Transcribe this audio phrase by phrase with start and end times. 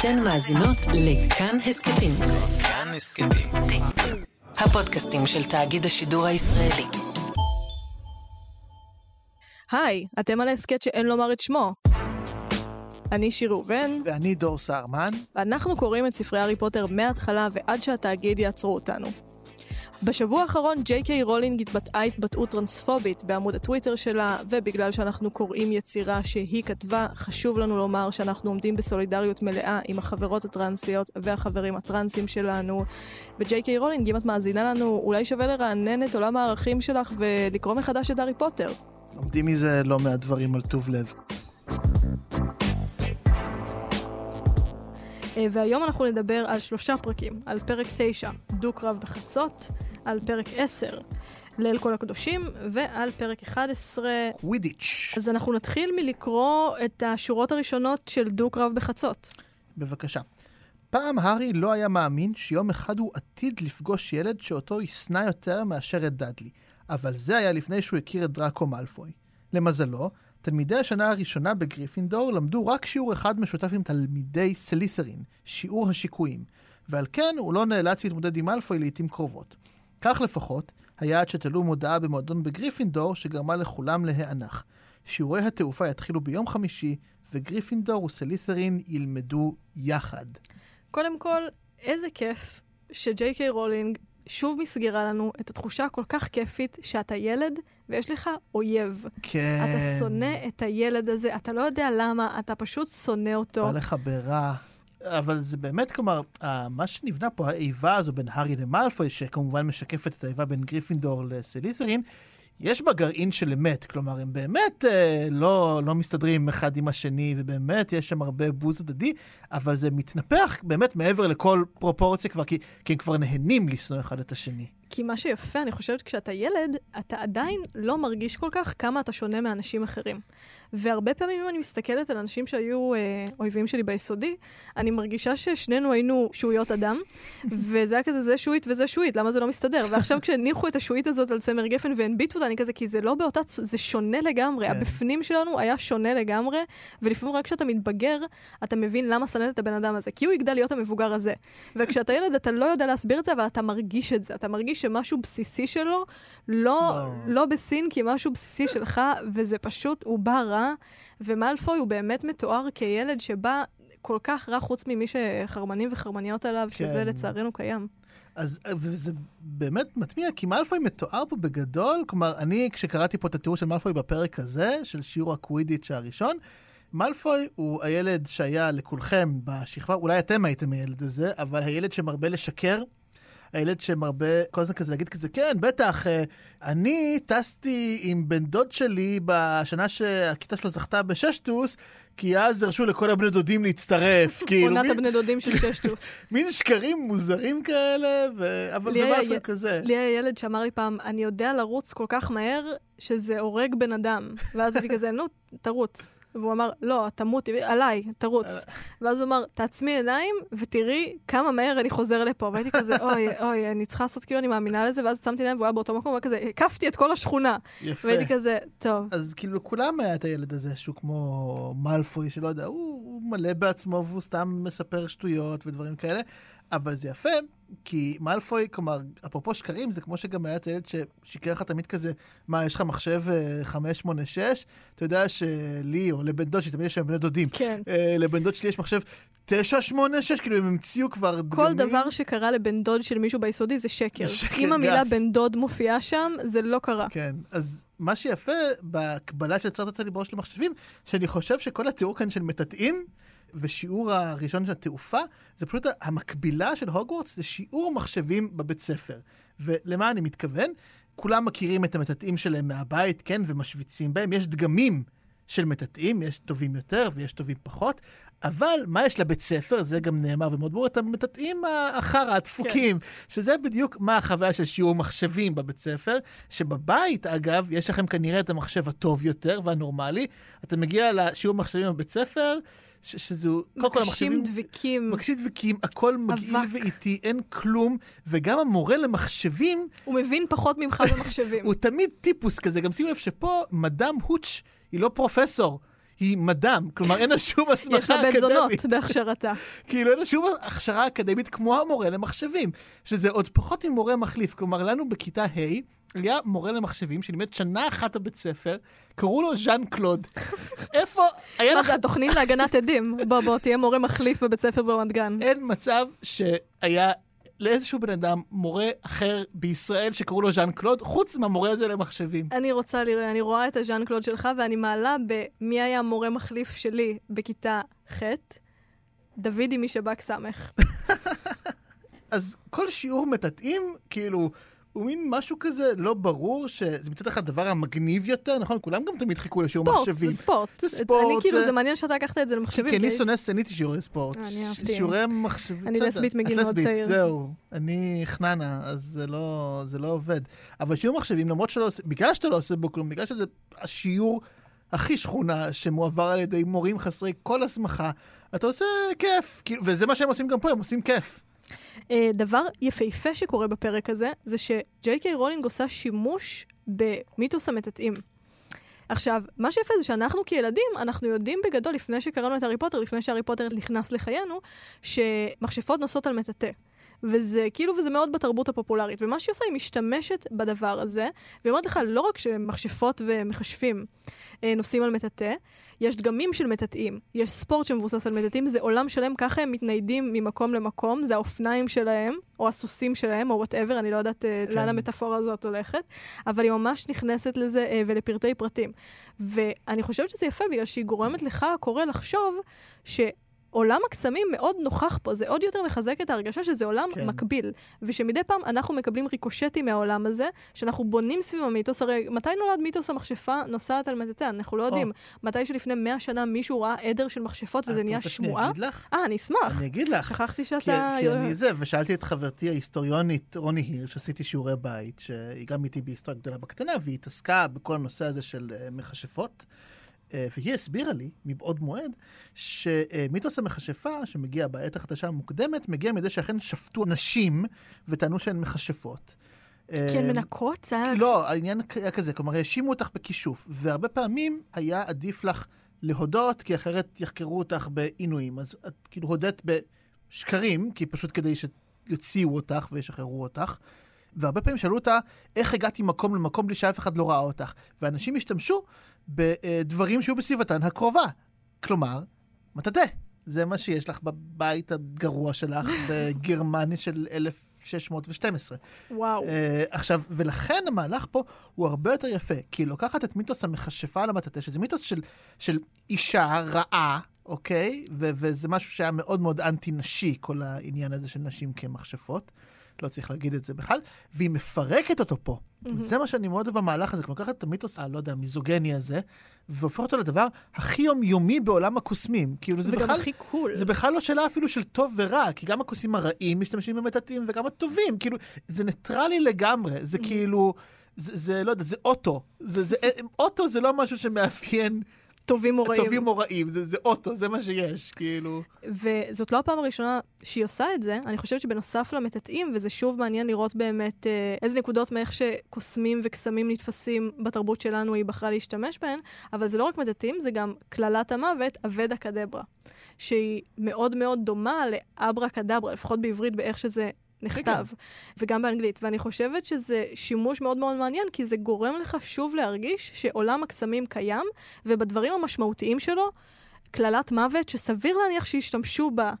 [0.00, 2.10] אתן מאזינות לכאן הסכתים.
[2.62, 3.28] כאן הסכתים.
[4.58, 6.82] הפודקאסטים של תאגיד השידור הישראלי.
[9.72, 11.74] היי, אתם על ההסכת שאין לומר את שמו.
[13.12, 15.10] אני שיר ראובן, ואני דור סהרמן.
[15.36, 19.08] ואנחנו קוראים את ספרי הארי פוטר מההתחלה ועד שהתאגיד יעצרו אותנו.
[20.02, 26.24] בשבוע האחרון ג'יי קיי רולינג התבטאה התבטאות טרנספובית בעמוד הטוויטר שלה, ובגלל שאנחנו קוראים יצירה
[26.24, 32.84] שהיא כתבה, חשוב לנו לומר שאנחנו עומדים בסולידריות מלאה עם החברות הטרנסיות והחברים הטרנסים שלנו.
[33.40, 37.74] וג'יי קיי רולינג, אם את מאזינה לנו, אולי שווה לרענן את עולם הערכים שלך ולקרוא
[37.74, 38.72] מחדש את הארי פוטר.
[39.16, 41.14] לומדים מזה לא מעט דברים על טוב לב.
[45.50, 49.70] והיום אנחנו נדבר על שלושה פרקים, על פרק 9, דו-קרב בחצות,
[50.04, 50.98] על פרק 10,
[51.58, 54.10] ליל כל הקדושים, ועל פרק 11...
[54.40, 55.14] קווידיץ'.
[55.16, 59.30] אז אנחנו נתחיל מלקרוא את השורות הראשונות של דו-קרב בחצות.
[59.76, 60.20] בבקשה.
[60.90, 66.06] פעם הארי לא היה מאמין שיום אחד הוא עתיד לפגוש ילד שאותו ישנא יותר מאשר
[66.06, 66.50] את דאדלי,
[66.90, 69.10] אבל זה היה לפני שהוא הכיר את דראקו מאלפוי.
[69.52, 70.10] למזלו,
[70.42, 76.44] תלמידי השנה הראשונה בגריפינדור למדו רק שיעור אחד משותף עם תלמידי סלית'רין, שיעור השיקויים,
[76.88, 79.56] ועל כן הוא לא נאלץ להתמודד עם מאלפוי לעיתים קרובות.
[80.00, 84.64] כך לפחות, היה עד שתלו מודעה במועדון בגריפינדור שגרמה לכולם להיאנח.
[85.04, 86.96] שיעורי התעופה יתחילו ביום חמישי,
[87.32, 90.26] וגריפינדור וסלית'רין ילמדו יחד.
[90.90, 91.42] קודם כל,
[91.82, 97.58] איזה כיף שג'יי קיי רולינג שוב מסגרה לנו את התחושה הכל כך כיפית שאתה ילד
[97.88, 99.04] ויש לך אויב.
[99.22, 99.60] כן.
[99.60, 103.62] אתה שונא את הילד הזה, אתה לא יודע למה, אתה פשוט שונא אותו.
[103.62, 104.54] בא לך ברע.
[105.04, 106.20] אבל זה באמת, כלומר,
[106.70, 112.02] מה שנבנה פה, האיבה הזו בין הארי למאלפוי, שכמובן משקפת את האיבה בין גריפינדור לסלית'רין,
[112.60, 113.84] יש בה גרעין של אמת.
[113.84, 118.80] כלומר, הם באמת אה, לא, לא מסתדרים אחד עם השני, ובאמת יש שם הרבה בוז
[118.80, 119.12] הדדי,
[119.52, 124.20] אבל זה מתנפח באמת מעבר לכל פרופורציה כבר, כי, כי הם כבר נהנים לשנוא אחד
[124.20, 124.66] את השני.
[124.90, 129.12] כי מה שיפה, אני חושבת, כשאתה ילד, אתה עדיין לא מרגיש כל כך כמה אתה
[129.12, 130.20] שונה מאנשים אחרים.
[130.72, 134.36] והרבה פעמים אם אני מסתכלת על אנשים שהיו אה, אויבים שלי ביסודי,
[134.76, 137.00] אני מרגישה ששנינו היינו שועיות אדם,
[137.44, 139.86] וזה היה כזה, זה שועית וזה שועית, למה זה לא מסתדר?
[139.90, 143.14] ועכשיו כשהניחו את השועית הזאת על צמר גפן והנביטו אותה, אני כזה, כי זה לא
[143.14, 144.66] באותה, זה שונה לגמרי.
[144.66, 144.76] כן.
[144.76, 146.58] הבפנים שלנו היה שונה לגמרי,
[147.02, 148.18] ולפעמים רק כשאתה מתבגר,
[148.64, 151.34] אתה מבין למה שנאת את הבן אדם הזה, כי הוא יגדל להיות המבוגר הזה.
[151.76, 154.34] וכשאתה ילד, אתה לא יודע להסביר את זה, אבל אתה מרגיש את זה.
[154.34, 156.04] אתה מרגיש שמשהו בסיסי שלו
[156.48, 157.10] לא, לא.
[157.26, 159.00] לא בסין, כי משהו בסיסי שלך,
[159.34, 160.74] וזה פשוט, הוא בא רע,
[161.20, 163.62] ומאלפוי הוא באמת מתואר כילד שבא
[164.02, 166.76] כל כך רע, חוץ ממי שחרמנים וחרמניות עליו, כן.
[166.76, 167.88] שזה לצערנו קיים.
[168.34, 173.56] אז וזה באמת מטמיע, כי מאלפוי מתואר פה בגדול, כלומר, אני, כשקראתי פה את התיאור
[173.56, 176.36] של מאלפוי בפרק הזה, של שיעור הקווידיץ' הראשון,
[176.92, 182.82] מאלפוי הוא הילד שהיה לכולכם בשכבה, אולי אתם הייתם הילד הזה, אבל הילד שמרבה לשקר,
[183.52, 186.22] הילד שמרבה כל הזמן כזה להגיד כזה, כן, בטח, אה,
[186.62, 191.76] אני טסתי עם בן דוד שלי בשנה שהכיתה שלו זכתה בששטוס,
[192.16, 194.42] כי אז הרשו לכל הבני דודים להצטרף.
[194.46, 196.04] כאילו, עונת מין- הבני דודים של ששטוס.
[196.32, 198.68] מין שקרים מוזרים כאלה, ו...
[198.76, 199.80] אבל זה באופן י- כזה.
[199.84, 202.62] לי היה ילד שאמר לי פעם, אני יודע לרוץ כל כך מהר,
[202.98, 204.34] שזה הורג בן אדם.
[204.54, 205.24] ואז הייתי כזה, נו,
[205.62, 206.17] תרוץ.
[206.34, 208.46] והוא אמר, לא, תמות, עליי, תרוץ.
[209.00, 212.50] ואז הוא אמר, תעצמי ידיים ותראי כמה מהר אני חוזר לפה.
[212.52, 215.66] והייתי כזה, אוי, אוי, אני צריכה לעשות כאילו אני מאמינה לזה, ואז עצמתי להם והוא
[215.66, 217.56] היה באותו מקום, וכזה, הקפתי את כל השכונה.
[217.82, 218.08] יפה.
[218.08, 219.08] והייתי כזה, טוב.
[219.10, 223.52] אז כאילו לכולם היה את הילד הזה שהוא כמו מאלפוי, שלא יודע, הוא, הוא מלא
[223.52, 226.20] בעצמו והוא סתם מספר שטויות ודברים כאלה,
[226.72, 227.28] אבל זה יפה,
[227.84, 232.12] כי מאלפוי, כלומר, אפרופו שקרים, זה כמו שגם היה את הילד ששיקר לך תמיד כזה,
[232.48, 234.64] מה, יש לך מחשב אה, 586?
[234.94, 237.48] אתה יודע שלי, או לבן דוד שלי, תמיד יש להם בני דודים.
[237.48, 237.80] כן.
[237.88, 239.00] אה, לבן דוד שלי יש מחשב
[239.44, 241.88] 986, כאילו הם המציאו כבר כל דגמים.
[241.88, 244.26] דבר שקרה לבן דוד של מישהו ביסודי זה שקר.
[244.26, 245.10] שקר אם המילה גס.
[245.10, 247.06] בן דוד מופיעה שם, זה לא קרה.
[247.10, 248.52] כן, אז מה שיפה
[248.82, 250.72] בהקבלה שיצרת לי בראש למחשבים,
[251.04, 253.04] שאני חושב שכל התיאור כאן של מטאטאים,
[253.54, 255.20] ושיעור הראשון של התעופה,
[255.58, 259.18] זה פשוט המקבילה של הוגוורטס לשיעור מחשבים בבית ספר.
[259.60, 260.70] ולמה אני מתכוון?
[261.16, 264.32] כולם מכירים את המטאטאים שלהם מהבית, כן, ומשוויצים בהם.
[264.32, 265.02] יש דגמים
[265.46, 268.00] של מטאטאים, יש טובים יותר ויש טובים פחות,
[268.44, 271.62] אבל מה יש לבית ספר, זה גם נאמר ומאוד ברור, את המטאטאים
[271.94, 273.06] החרא, הדפוקים, כן.
[273.28, 276.16] שזה בדיוק מה החוויה של שיעור מחשבים בבית ספר,
[276.50, 280.26] שבבית, אגב, יש לכם כנראה את המחשב הטוב יותר והנורמלי.
[280.64, 282.58] אתה מגיע לשיעור מחשבים בבית ספר,
[283.02, 284.32] ש- שזו, קודם כל המחשבים...
[284.32, 285.10] מקשים דביקים.
[285.10, 286.56] מקשים דביקים, הכל מגעיל.
[286.72, 287.96] ואיטי, אין כלום,
[288.26, 291.64] וגם המורה למחשבים, הוא מבין פחות ממך במחשבים.
[291.66, 292.80] הוא תמיד טיפוס כזה.
[292.80, 294.62] גם שימו לב שפה מדאם הוץ'
[294.92, 295.80] היא לא פרופסור.
[296.20, 298.34] היא מדם, כלומר אין לה שום הסמכה יש לה אקדמית.
[298.34, 299.52] בן זונות בהכשרתה.
[299.86, 302.70] כאילו אין לה שום הכשרה אקדמית כמו המורה למחשבים,
[303.04, 304.54] שזה עוד פחות ממורה מחליף.
[304.54, 305.80] כלומר, לנו בכיתה ה'
[306.14, 308.76] היה מורה למחשבים שלימד שנה אחת בבית ספר,
[309.14, 310.26] קראו לו ז'אן קלוד.
[310.94, 311.22] איפה,
[311.58, 313.16] היה מה זה, התוכנית להגנת עדים?
[313.28, 315.36] בוא, בוא, תהיה מורה מחליף בבית ספר ברמת גן.
[315.40, 317.12] אין מצב שהיה
[317.60, 322.48] לאיזשהו בן אדם מורה אחר בישראל שקראו לו ז'אן קלוד, חוץ מהמורה הזה למחשבים.
[322.52, 326.70] אני רוצה לראות, אני רואה את הז'אן קלוד שלך, ואני מעלה במי היה מורה מחליף
[326.70, 327.80] שלי בכיתה
[328.12, 328.22] ח',
[329.38, 330.70] דודי משב"כ סמך.
[332.30, 334.50] אז כל שיעור מטאטאים, כאילו,
[334.92, 338.78] הוא מין משהו כזה לא ברור, שזה מצד אחד הדבר המגניב יותר, נכון?
[338.80, 340.30] כולם גם תמיד חיכו לשיעור ספורט, מחשבים.
[340.30, 340.68] זה ספורט.
[340.80, 342.90] זה ספורט, אני כאילו, זה- מעניין שאתה לקחת את זה למחשבים.
[342.90, 344.36] כי אני שונא סצנית שיעורי ספורט.
[344.36, 344.86] אה, אני אהבתי.
[344.96, 345.88] שיעורי מחשבים.
[345.88, 346.00] אני.
[346.00, 347.06] לסבית מגיל מאוד צעיר.
[347.06, 347.48] זהו.
[347.72, 350.40] אני חננה, אז זה לא, זה לא עובד.
[350.80, 353.44] אבל שיעור מחשבים, למרות שלא עושה, בגלל שאתה לא עושה בו כלום, בגלל שזה
[353.80, 354.40] השיעור
[354.92, 358.10] הכי שכונה שמועבר על ידי מורים חסרי כל הסמכה,
[358.54, 358.84] אתה עושה
[359.18, 359.62] כיף.
[359.64, 361.42] כאילו, וזה מה שהם עושים גם פה, הם עושים כיף.
[362.10, 368.12] אה, דבר יפהפה שקורה בפרק הזה, זה שג'יי קיי רולינג עושה שימוש במיתוס המטאטאים.
[369.08, 373.22] עכשיו, מה שיפה זה שאנחנו כילדים, אנחנו יודעים בגדול, לפני שקראנו את הארי פוטר, לפני
[373.22, 374.60] שהארי פוטר נכנס לחיינו,
[375.02, 376.70] שמכשפות נוסעות על מטאטא.
[377.22, 379.22] וזה כאילו, וזה מאוד בתרבות הפופולרית.
[379.22, 381.28] ומה שהיא עושה, היא משתמשת בדבר הזה,
[381.64, 384.06] והיא אומרת לך, לא רק שמכשפות ומכשפים
[384.64, 385.54] אה, נוסעים על מטאטא,
[386.00, 390.32] יש דגמים של מטאטאים, יש ספורט שמבוסס על מטאטאים, זה עולם שלם, ככה הם מתניידים
[390.32, 394.74] ממקום למקום, זה האופניים שלהם, או הסוסים שלהם, או whatever, אני לא יודעת אה, כן.
[394.74, 396.04] לאן המטאפורה הזאת הולכת,
[396.46, 398.92] אבל היא ממש נכנסת לזה אה, ולפרטי פרטים.
[399.40, 402.60] ואני חושבת שזה יפה, בגלל שהיא גורמת לך, הקורא, לחשוב
[403.04, 403.20] ש...
[403.70, 407.26] עולם הקסמים מאוד נוכח פה, זה עוד יותר מחזק את ההרגשה שזה עולם כן.
[407.26, 407.72] מקביל.
[408.02, 412.02] ושמדי פעם אנחנו מקבלים ריקושטים מהעולם הזה, שאנחנו בונים סביב המיתוס.
[412.02, 414.44] הרי מתי נולד מיתוס המכשפה נוסעת על מטאטא?
[414.50, 415.12] אנחנו לא יודעים.
[415.42, 418.70] מתי שלפני 100 שנה מישהו ראה עדר של מכשפות וזה את נהיה שמועה?
[418.70, 419.08] אגיד לך?
[419.12, 419.78] אה, אני אשמח.
[419.78, 420.28] אני אגיד לך.
[420.28, 421.16] שכחתי כי, שאתה...
[421.20, 426.02] כי אני זה, ושאלתי את חברתי ההיסטוריונית רוני הירש, שעשיתי שיעורי בית, שהיא גם איתי
[426.02, 429.64] בהיסטוריה גדולה בקטנה, והיא התעסקה בכל הנושא הזה של uh, מכשפות.
[430.28, 432.10] Uh, והיא הסבירה לי, מבעוד מועד,
[432.54, 437.64] שמיתוס המכשפה, שמגיע בעת החדשה המוקדמת, מגיע מזה שאכן שפטו נשים
[438.08, 439.34] וטענו שהן מכשפות.
[439.88, 440.84] כי הן אה, מנקות?
[440.84, 441.14] זה היה...
[441.14, 445.66] לא, העניין היה כזה, כלומר, האשימו אותך בכישוף, והרבה פעמים היה עדיף לך
[446.02, 448.58] להודות, כי אחרת יחקרו אותך בעינויים.
[448.58, 453.76] אז את כאילו הודית בשקרים, כי פשוט כדי שיוציאו אותך וישחררו אותך.
[454.36, 455.18] והרבה פעמים שאלו אותה,
[455.56, 457.72] איך הגעתי ממקום למקום בלי שאף אחד לא ראה אותך?
[458.02, 458.82] ואנשים השתמשו
[459.28, 461.24] בדברים שהיו בסביבתן הקרובה.
[461.82, 462.20] כלומר,
[462.74, 463.04] מטאטא.
[463.46, 468.78] זה מה שיש לך בבית הגרוע שלך בגרמניה של 1612.
[469.10, 469.42] וואו.
[469.42, 469.46] Uh,
[469.90, 471.42] עכשיו, ולכן המהלך פה
[471.74, 475.20] הוא הרבה יותר יפה, כי היא לוקחת את מיתוס המכשפה על המטאטא, שזה מיתוס של,
[475.58, 475.78] של
[476.10, 478.04] אישה רעה, אוקיי?
[478.12, 482.52] ו- וזה משהו שהיה מאוד מאוד אנטי-נשי, כל העניין הזה של נשים כמכשפות.
[483.02, 483.98] לא צריך להגיד את זה בכלל,
[484.34, 485.58] והיא מפרקת אותו פה.
[485.84, 485.90] Mm-hmm.
[485.94, 489.20] זה מה שאני מאוד אוהב במהלך הזה, כלומר, לקחת את המיתוס, הלא יודע, המיזוגני הזה,
[489.68, 492.56] והופך אותו לדבר הכי יומיומי בעולם הקוסמים.
[492.60, 493.20] כאילו, זה בכלל...
[493.20, 493.74] הכי cool.
[493.74, 497.66] זה בכלל לא שאלה אפילו של טוב ורע, כי גם הקוסמים הרעים משתמשים במטאטאים וגם
[497.66, 498.36] הטובים, כאילו,
[498.68, 500.74] זה ניטרלי לגמרי, זה כאילו,
[501.16, 502.42] זה, זה לא יודע, זה אוטו.
[502.60, 502.96] זה, זה,
[503.38, 505.02] אוטו זה לא משהו שמאפיין
[505.48, 506.04] טובים או רעים.
[506.04, 508.62] טובים או רעים, זה, זה אוטו, זה מה שיש, כאילו.
[508.84, 513.46] וזאת לא הפעם הראשונה שהיא עושה את זה, אני חושבת שבנוסף למטאטאים, וזה שוב מעניין
[513.46, 519.20] לראות באמת אה, איזה נקודות מאיך שקוסמים וקסמים נתפסים בתרבות שלנו היא בחרה להשתמש בהן,
[519.52, 522.62] אבל זה לא רק מטאטאים, זה גם קללת המוות, אבדה קדברה,
[523.18, 524.84] שהיא מאוד מאוד דומה
[525.20, 527.10] לאברה קדברה, לפחות בעברית באיך שזה
[527.42, 527.86] נכתב,
[528.38, 528.98] וגם באנגלית.
[529.02, 534.06] ואני חושבת שזה שימוש מאוד מאוד מעניין, כי זה גורם לך שוב להרגיש שעולם הקסמים
[534.06, 534.44] קיים,
[534.86, 536.30] ובדברים המשמעותיים שלו,
[536.90, 539.32] קללת מוות, שסביר להניח שישתמשו בה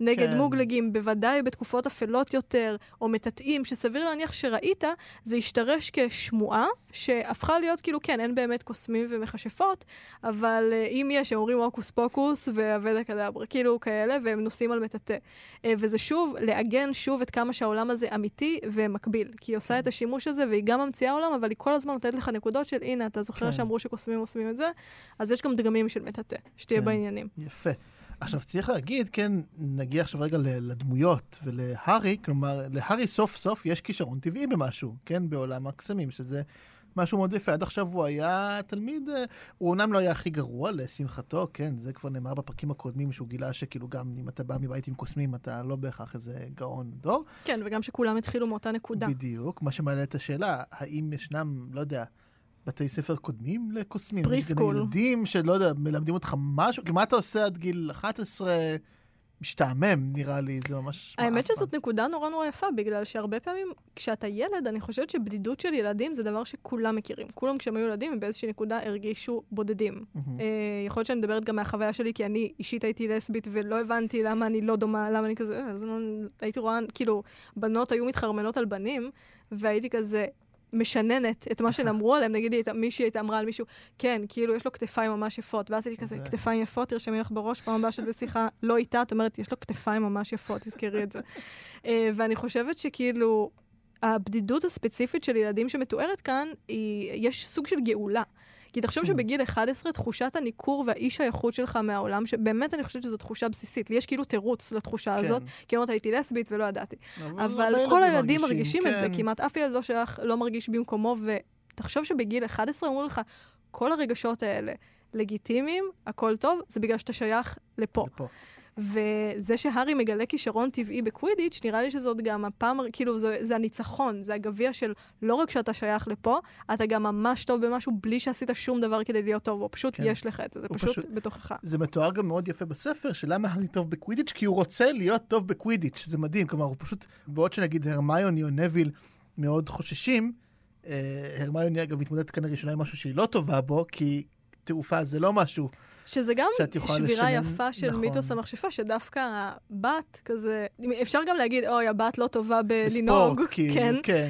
[0.00, 0.30] נגד כן.
[0.30, 0.36] כן.
[0.36, 4.84] מוגלגים, בוודאי בתקופות אפלות יותר, או מטאטאים, שסביר להניח שראית,
[5.24, 9.84] זה השתרש כשמועה, שהפכה להיות כאילו, כן, אין באמת קוסמים ומכשפות,
[10.24, 14.80] אבל uh, אם יש, הם אומרים הוקוס פוקוס ואבדה קדברה, כאילו כאלה, והם נוסעים על
[14.80, 15.16] מטאטא.
[15.62, 19.28] Uh, וזה שוב, לעגן שוב את כמה שהעולם הזה אמיתי ומקביל.
[19.40, 22.14] כי היא עושה את השימוש הזה, והיא גם ממציאה עולם, אבל היא כל הזמן נותנת
[22.14, 23.52] לך נקודות של, הנה, אתה זוכר כן.
[23.52, 24.70] שאמרו שקוסמים עושים את זה?
[25.18, 26.86] אז יש גם דגמים של מטאטא, שתהיה כן.
[26.86, 27.28] בעניינים.
[27.38, 27.70] יפה.
[28.20, 34.18] עכשיו, צריך להגיד, כן, נגיע עכשיו רגע לדמויות ולהארי, כלומר, להארי סוף סוף יש כישרון
[34.18, 36.42] טבעי במשהו, כן, בעולם הקסמים, שזה
[36.96, 37.52] משהו מאוד יפה.
[37.52, 39.24] עד עכשיו הוא היה תלמיד, אה,
[39.58, 43.52] הוא אומנם לא היה הכי גרוע, לשמחתו, כן, זה כבר נאמר בפרקים הקודמים, שהוא גילה
[43.52, 47.24] שכאילו גם אם אתה בא מבית עם קוסמים, אתה לא בהכרח איזה גאון דור.
[47.44, 49.06] כן, וגם שכולם התחילו מאותה נקודה.
[49.06, 49.62] בדיוק.
[49.62, 52.04] מה שמעלה את השאלה, האם ישנם, לא יודע,
[52.66, 54.24] בתי ספר קודמים לקוסמים.
[54.24, 54.76] פריסקול.
[54.76, 58.76] ילדים שלא יודע, מלמדים אותך משהו, כי מה אתה עושה עד גיל 11?
[59.40, 61.14] משתעמם, נראה לי, זה ממש...
[61.18, 61.54] האמת מעפן.
[61.54, 66.14] שזאת נקודה נורא נורא יפה, בגלל שהרבה פעמים כשאתה ילד, אני חושבת שבדידות של ילדים
[66.14, 67.26] זה דבר שכולם מכירים.
[67.34, 70.04] כולם כשהם היו ילדים הם באיזושהי נקודה הרגישו בודדים.
[70.16, 70.44] אה,
[70.86, 74.46] יכול להיות שאני מדברת גם מהחוויה שלי, כי אני אישית הייתי לסבית ולא הבנתי למה
[74.46, 75.86] אני לא דומה, למה אני כזה, אה, אז
[76.40, 77.22] הייתי רואה, כאילו,
[77.56, 79.10] בנות היו מתחרמנות על בנים,
[79.52, 80.26] והייתי כזה...
[80.74, 83.66] משננת את מה שהם אמרו עליהם, נגיד מישהי הייתה אמרה על מישהו,
[83.98, 87.30] כן, כאילו יש לו כתפיים ממש יפות, ואז הייתי כזה, זה- כתפיים יפות, תרשמי לך
[87.30, 91.02] בראש, פעם הבאה שאת בשיחה לא איתה, את אומרת, יש לו כתפיים ממש יפות, תזכרי
[91.02, 91.18] את זה.
[91.86, 93.50] אה, ואני חושבת שכאילו,
[94.02, 98.22] הבדידות הספציפית של ילדים שמתוארת כאן, היא, יש סוג של גאולה.
[98.74, 103.48] כי תחשוב שבגיל 11, תחושת הניכור והאי שייכות שלך מהעולם, שבאמת אני חושבת שזו תחושה
[103.48, 103.90] בסיסית.
[103.90, 105.24] לי יש כאילו תירוץ לתחושה כן.
[105.24, 106.96] הזאת, כי אומרת, הייתי לסבית ולא ידעתי.
[107.36, 109.16] אבל הרבה כל ילדים הילדים מרגישים את זה, כן.
[109.16, 111.16] כמעט אף ילד לא שייך, לא מרגיש במקומו,
[111.74, 113.20] ותחשוב שבגיל 11 אומרים לך,
[113.70, 114.72] כל הרגשות האלה
[115.14, 118.06] לגיטימיים, הכל טוב, זה בגלל שאתה שייך לפה.
[118.14, 118.26] לפה.
[118.78, 124.22] וזה שהארי מגלה כישרון טבעי בקווידיץ', נראה לי שזאת גם הפעם, כאילו, זה, זה הניצחון,
[124.22, 126.38] זה הגביע של לא רק שאתה שייך לפה,
[126.74, 130.02] אתה גם ממש טוב במשהו בלי שעשית שום דבר כדי להיות טוב, או פשוט כן.
[130.06, 131.52] יש לך את זה, זה פשוט, פשוט- בתוכך.
[131.62, 135.48] זה מתואר גם מאוד יפה בספר, שלמה הארי טוב בקווידיץ', כי הוא רוצה להיות טוב
[135.48, 136.46] בקווידיץ', זה מדהים.
[136.46, 138.90] כלומר, הוא פשוט, בעוד שנגיד הרמיוני או נביל
[139.38, 140.32] מאוד חוששים,
[140.86, 140.92] אה,
[141.38, 144.22] הרמיוני אגב מתמודדת כאן לראשונה עם משהו שהיא לא טובה בו, כי
[144.64, 145.68] תעופה זה לא משהו.
[146.06, 146.48] שזה גם
[146.86, 148.00] שבירה יפה של נכון.
[148.00, 149.20] מיתוס המכשפה, שדווקא
[149.70, 150.66] הבת כזה,
[151.02, 154.28] אפשר גם להגיד, אוי, הבת לא טובה בלנהוג, בספורט, כאילו, כן, כן.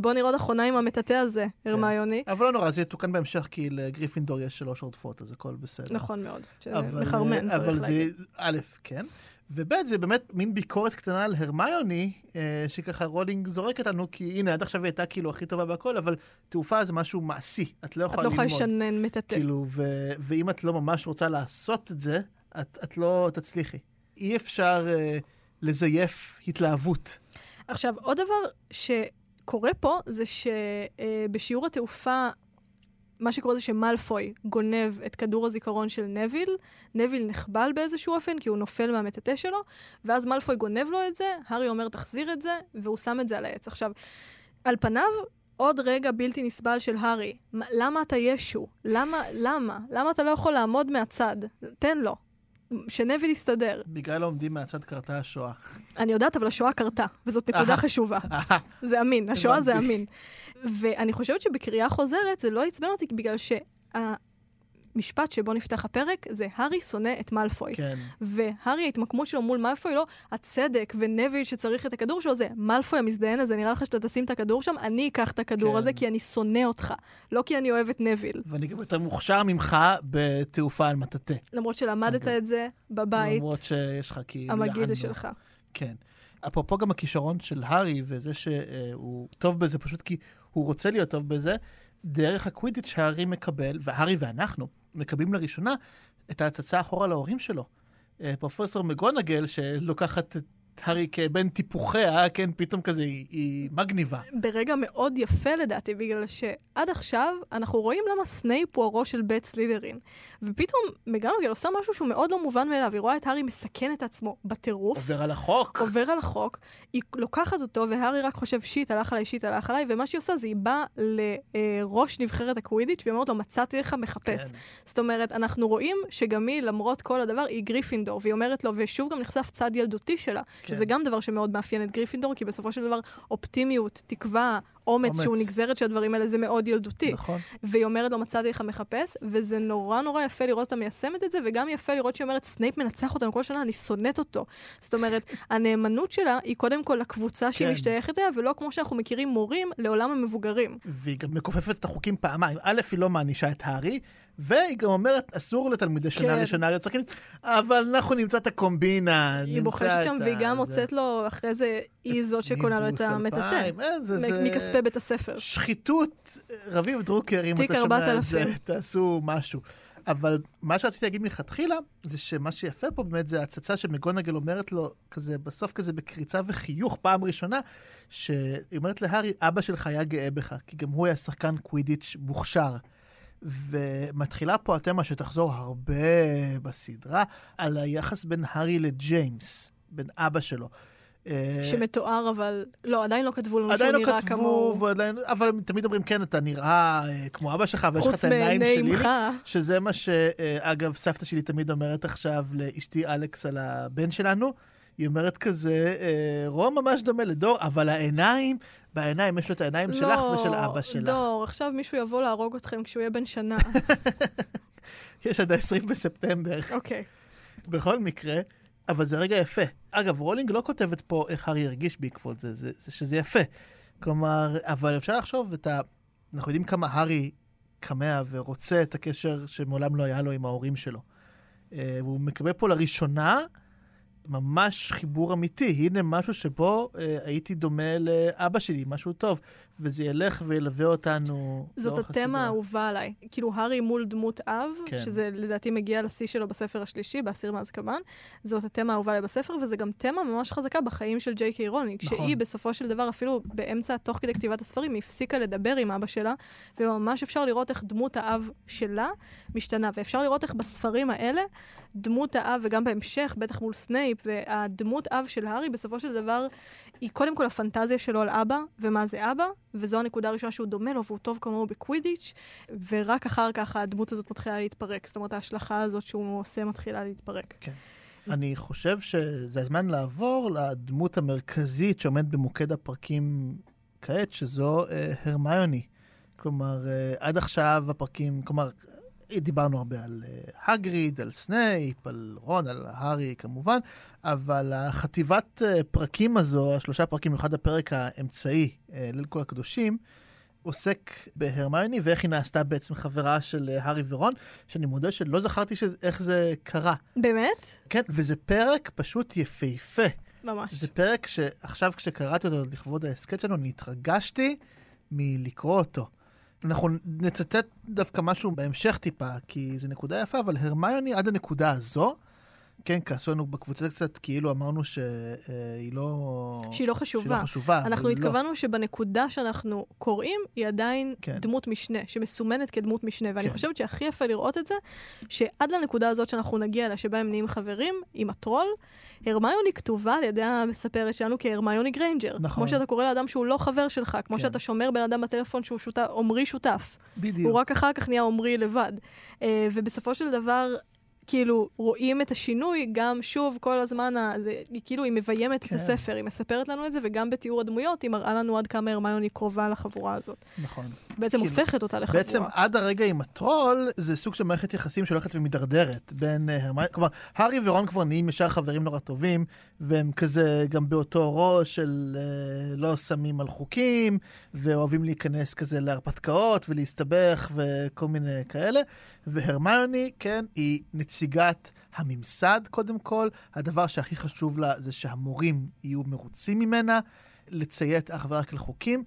[0.00, 2.22] בוא נראה עוד אחרונה עם המטאטא הזה, הרמיוני.
[2.26, 5.94] אבל לא נורא, זה יתוקן בהמשך, כי לגריפינדור יש שלוש רודפות, אז הכל בסדר.
[5.94, 6.42] נכון מאוד,
[6.72, 8.14] אבל, שמחרמן, אה, אבל צריך זה, להגיד.
[8.36, 9.06] א', כן.
[9.54, 14.52] וב', זה באמת מין ביקורת קטנה על הרמיוני, אה, שככה רולינג זורקת לנו, כי הנה,
[14.52, 16.16] עד עכשיו היא הייתה כאילו הכי טובה בהכל, אבל
[16.48, 18.46] תעופה זה משהו מעשי, את לא את יכולה לא ללמוד.
[18.46, 19.36] יכולה לשנן מטאטא.
[19.36, 22.20] כאילו, ו- ואם את לא ממש רוצה לעשות את זה,
[22.60, 23.78] את, את לא תצליחי.
[24.16, 25.18] אי אפשר אה,
[25.62, 27.18] לזייף התלהבות.
[27.68, 32.28] עכשיו, עוד דבר שקורה פה, זה שבשיעור התעופה,
[33.22, 36.56] מה שקורה זה שמלפוי גונב את כדור הזיכרון של נביל,
[36.94, 39.58] נביל נחבל באיזשהו אופן, כי הוא נופל מהמטאטא שלו,
[40.04, 43.38] ואז מלפוי גונב לו את זה, הארי אומר, תחזיר את זה, והוא שם את זה
[43.38, 43.68] על העץ.
[43.68, 43.92] עכשיו,
[44.64, 45.08] על פניו,
[45.56, 47.36] עוד רגע בלתי נסבל של הארי.
[47.52, 48.66] מה- למה אתה ישו?
[48.84, 49.78] למה, למה?
[49.90, 51.36] למה אתה לא יכול לעמוד מהצד?
[51.78, 52.16] תן לו.
[52.88, 53.82] שנביל יסתדר.
[53.86, 55.52] בגלל העומדים מהצד קרתה השואה.
[55.98, 57.76] אני יודעת, אבל השואה קרתה, וזאת נקודה אהה.
[57.76, 58.18] חשובה.
[58.32, 59.78] אהה, זה אמין, השואה זה.
[59.78, 60.04] אמין.
[60.80, 63.36] ואני חושבת שבקריאה חוזרת זה לא עצבן אותי בגלל
[64.92, 67.74] שהמשפט שבו נפתח הפרק זה הארי שונא את מאלפוי.
[67.74, 67.96] כן.
[68.20, 73.40] והארי, ההתמקמות שלו מול מאלפוי, לא הצדק ונביל שצריך את הכדור שלו, זה מאלפוי המזדיין
[73.40, 75.78] הזה, נראה לך שאתה תשים את הכדור שם, אני אקח את הכדור כן.
[75.78, 76.94] הזה כי אני שונא אותך,
[77.32, 78.42] לא כי אני אוהב את נביל.
[78.46, 81.34] ואני גם יותר מוכשר ממך בתעופה על מטאטא.
[81.52, 82.36] למרות שלמדת אוקיי.
[82.36, 84.52] את זה בבית, למרות שיש לך כאילו...
[84.52, 84.94] המגעיל.
[84.94, 85.28] שלך.
[85.74, 85.94] כן.
[86.46, 90.16] אפרופו גם הכישרון של הארי, וזה שהוא טוב בזה פשוט כי
[90.50, 91.56] הוא רוצה להיות טוב בזה,
[92.04, 95.74] דרך הקווידיץ' שהארי מקבל, והארי ואנחנו מקבלים לראשונה
[96.30, 97.64] את ההצצה אחורה להורים שלו.
[98.20, 100.42] אה, פרופסור מגונגל, שלוקחת את
[100.84, 104.20] הארי כבן טיפוחיה, כן, פתאום כזה, היא, היא מגניבה.
[104.32, 109.46] ברגע מאוד יפה לדעתי, בגלל שעד עכשיו אנחנו רואים למה סנייפ הוא הראש של בית
[109.46, 109.98] סלידרין.
[110.42, 114.02] ופתאום מקגונגל עושה משהו שהוא מאוד לא מובן מאליו, היא רואה את הארי מסכן את
[114.02, 114.98] עצמו בטירוף.
[114.98, 115.80] עובר על החוק.
[115.80, 116.58] עובר על החוק,
[116.92, 120.36] היא לוקחת אותו, והארי רק חושב, shit, הלך עליי, shit, הלך עליי, ומה שהיא עושה
[120.36, 124.52] זה היא באה לראש נבחרת הקווידיץ' והיא אומרת לו, מצאתי לך מחפש.
[124.52, 124.58] כן.
[124.84, 129.12] זאת אומרת, אנחנו רואים שגם היא, למרות כל הדבר, היא גריפינדור, והיא אומרת לו, ושוב
[129.12, 130.74] גם נחשף צד ילדותי שלה, כן.
[130.74, 133.00] שזה גם דבר שמאוד מאפיין את גריפינדור, כי בסופו של דבר
[133.30, 135.22] אופטימיות, תקווה, אומץ, אומץ.
[135.22, 137.12] שהוא נגזרת של הדברים האלה, זה מאוד ילדותי.
[137.12, 137.38] נכון.
[137.62, 141.38] והיא אומרת לו, מצאתי לך מחפש, וזה נורא נורא יפה לראות אותה מיישמת את זה,
[141.44, 144.46] וגם יפה לראות שהיא אומרת, סנייפ מנצח אותנו כל שנה, אני שונאת אותו.
[144.80, 147.72] זאת אומרת, הנאמנות שלה היא קודם כל לקבוצה שהיא כן.
[147.72, 150.78] משתייכת אליה, ולא כמו שאנחנו מכירים מורים לעולם המבוגרים.
[150.84, 152.58] והיא גם מכופפת את החוקים פעמיים.
[152.62, 154.00] א', היא לא מענישה את הארי,
[154.38, 156.40] והיא גם אומרת, אסור לתלמידי שנה כן.
[156.40, 157.04] ראשונה שחקנים,
[157.44, 160.56] אבל אנחנו נמצא את הקומבינה, היא נמצא בוחשת שם, את והיא ה- גם.
[160.56, 163.44] מוצאת לו, אחרי זה, היא זאת שקונה לו את המטאטא.
[163.66, 163.74] אלפיים,
[164.72, 165.38] מכספי בית הספר.
[165.38, 168.22] שחיתות, רביב דרוקר, אם אתה שומע את 4000.
[168.22, 169.60] זה, תעשו משהו.
[170.06, 174.94] אבל מה שרציתי להגיד מלכתחילה, זה שמה שיפה פה באמת זה הצצה שמגונגל אומרת לו,
[175.10, 177.60] כזה, בסוף כזה בקריצה וחיוך, פעם ראשונה,
[178.08, 182.76] שהיא אומרת להארי, אבא שלך היה גאה בך, כי גם הוא היה שחקן קווידיץ' מוכשר.
[183.42, 185.94] ומתחילה פה התמה שתחזור הרבה
[186.62, 187.24] בסדרה,
[187.58, 190.68] על היחס בין הארי לג'יימס, בין אבא שלו.
[191.26, 194.80] אה, שמתואר, אבל לא, עדיין לא כתבו לנו שהוא לא נראה כתבו, כמוהו.
[194.80, 198.24] ועדיין, אבל הם תמיד אומרים, כן, אתה נראה אה, כמו אבא שלך, ויש לך את
[198.24, 199.08] העיניים שלי.
[199.44, 204.52] שזה מה שאגב, סבתא שלי תמיד אומרת עכשיו לאשתי אלכס על הבן שלנו.
[204.98, 208.56] היא אומרת כזה, אה, רום ממש דומה לדור, אבל העיניים,
[208.94, 211.08] בעיניים יש לו את העיניים שלך ושל אבא שלך.
[211.08, 213.56] לא, דור, עכשיו מישהו יבוא להרוג אתכם כשהוא יהיה בן שנה.
[215.24, 216.58] יש עד ה-20 בספטמבר.
[216.70, 217.04] אוקיי.
[217.68, 218.40] בכל מקרה,
[218.88, 219.62] אבל זה רגע יפה.
[219.90, 223.40] אגב, רולינג לא כותבת פה איך הארי הרגיש בעקבות זה, זה, זה שזה יפה.
[224.00, 225.80] כלומר, אבל אפשר לחשוב את ה...
[226.34, 227.30] אנחנו יודעים כמה הארי
[227.80, 231.00] כמה ורוצה את הקשר שמעולם לא היה לו עם ההורים שלו.
[231.72, 233.40] אה, והוא מקבל פה לראשונה
[234.28, 235.86] ממש חיבור אמיתי.
[235.86, 239.40] הנה משהו שבו אה, הייתי דומה לאבא שלי, משהו טוב.
[239.80, 242.40] וזה ילך וילווה אותנו זאת לאורך התמה הסדרה.
[242.40, 243.14] האהובה עליי.
[243.30, 244.98] כאילו, הארי מול דמות אב, כן.
[244.98, 248.00] שזה לדעתי מגיע לשיא שלו בספר השלישי, באסיר מאזקבאן.
[248.44, 252.00] זאת התמה האהובה עליי בספר, וזה גם תמה ממש חזקה בחיים של ג'יי קיי רולינג.
[252.04, 252.18] נכון.
[252.18, 256.34] שהיא בסופו של דבר, אפילו באמצע, תוך כדי כתיבת הספרים, הפסיקה לדבר עם אבא שלה,
[256.80, 259.08] וממש אפשר לראות איך דמות האב שלה
[259.54, 259.90] משתנה.
[259.94, 261.42] ואפשר לראות איך בספרים האלה,
[261.96, 266.46] דמות האב, וגם בהמשך, בטח מול סנייפ, והדמות אב של הארי, בסופו של דבר,
[267.00, 270.92] היא קודם כל הפנטזיה שלו על אבא, ומה זה אבא, וזו הנקודה הראשונה שהוא דומה
[270.92, 272.34] לו, והוא טוב כמוהו בקווידיץ',
[272.90, 275.06] ורק אחר כך הדמות הזאת מתחילה להתפרק.
[275.06, 277.54] זאת אומרת, ההשלכה הזאת שהוא עושה מתחילה להתפרק.
[278.30, 283.56] אני חושב שזה הזמן לעבור לדמות המרכזית שעומדת במוקד הפרקים
[284.02, 285.82] כעת, שזו אה, הרמיוני.
[286.36, 288.70] כלומר, אה, עד עכשיו הפרקים, כלומר,
[289.40, 293.78] דיברנו הרבה על אה, האגריד, על סנייפ, על רון, על הארי כמובן,
[294.24, 299.98] אבל החטיבת אה, פרקים הזו, השלושה פרקים, במיוחד הפרק האמצעי, אה, ליל כל הקדושים,
[300.62, 304.34] עוסק בהרמיוני ואיך היא נעשתה בעצם חברה של אה, הארי ורון,
[304.68, 306.94] שאני מודה שלא זכרתי שזה, איך זה קרה.
[307.16, 307.66] באמת?
[307.90, 310.02] כן, וזה פרק פשוט יפהפה.
[310.44, 310.74] ממש.
[310.74, 314.56] זה פרק שעכשיו כשקראתי אותו לכבוד ההסכת שלנו, אני התרגשתי
[315.10, 316.06] מלקרוא אותו.
[316.64, 322.16] אנחנו נצטט דווקא משהו בהמשך טיפה, כי זו נקודה יפה, אבל הרמיוני עד הנקודה הזו,
[322.84, 326.58] כן, כעסו לנו בקבוצה קצת, כאילו אמרנו שהיא לא...
[326.70, 327.24] שהיא לא חשובה.
[327.24, 327.82] שהיא לא חשובה.
[327.86, 328.12] אנחנו לא.
[328.12, 331.38] התכוונו שבנקודה שאנחנו קוראים, היא עדיין כן.
[331.40, 333.28] דמות משנה, שמסומנת כדמות משנה.
[333.34, 333.52] ואני כן.
[333.52, 334.74] חושבת שהכי יפה לראות את זה,
[335.28, 338.66] שעד לנקודה הזאת שאנחנו נגיע אליה, שבה הם נהיים חברים עם הטרול,
[339.26, 342.36] הרמיוני כתובה על ידי המספרת שלנו כהרמיוני גריינג'ר.
[342.40, 342.50] נכון.
[342.50, 344.42] כמו שאתה קורא לאדם שהוא לא חבר שלך, כמו כן.
[344.42, 346.96] שאתה שומר בן אדם בטלפון שהוא שותף, עומרי שותף.
[347.18, 347.50] בדיוק.
[347.50, 348.92] הוא רק אחר כך נהיה עומרי לבד.
[349.42, 350.74] אה, ובסופו של דבר,
[351.32, 355.76] כאילו, רואים את השינוי גם, שוב, כל הזמן, ה- זה, היא כאילו, היא מביימת כן.
[355.76, 358.90] את הספר, היא מספרת לנו את זה, וגם בתיאור הדמויות, היא מראה לנו עד כמה
[358.92, 360.36] הרמיוני קרובה לחבורה הזאת.
[360.62, 360.84] נכון.
[361.18, 362.22] בעצם כאילו, הופכת אותה לחבורה.
[362.22, 366.88] בעצם עד הרגע עם הטרול, זה סוג של מערכת יחסים שהולכת ומידרדרת בין uh, הרמיוני,
[366.92, 369.44] כלומר, הארי ורון כבר נהיים ישר חברים נורא טובים,
[369.80, 374.18] והם כזה גם באותו ראש של uh, לא שמים על חוקים,
[374.54, 378.80] ואוהבים להיכנס כזה להרפתקאות ולהסתבך וכל מיני כאלה.
[379.26, 383.28] והרמיוני, כן, היא נציגת הממסד קודם כל.
[383.54, 387.00] הדבר שהכי חשוב לה זה שהמורים יהיו מרוצים ממנה.
[387.48, 389.04] לציית אך ורק לחוקים,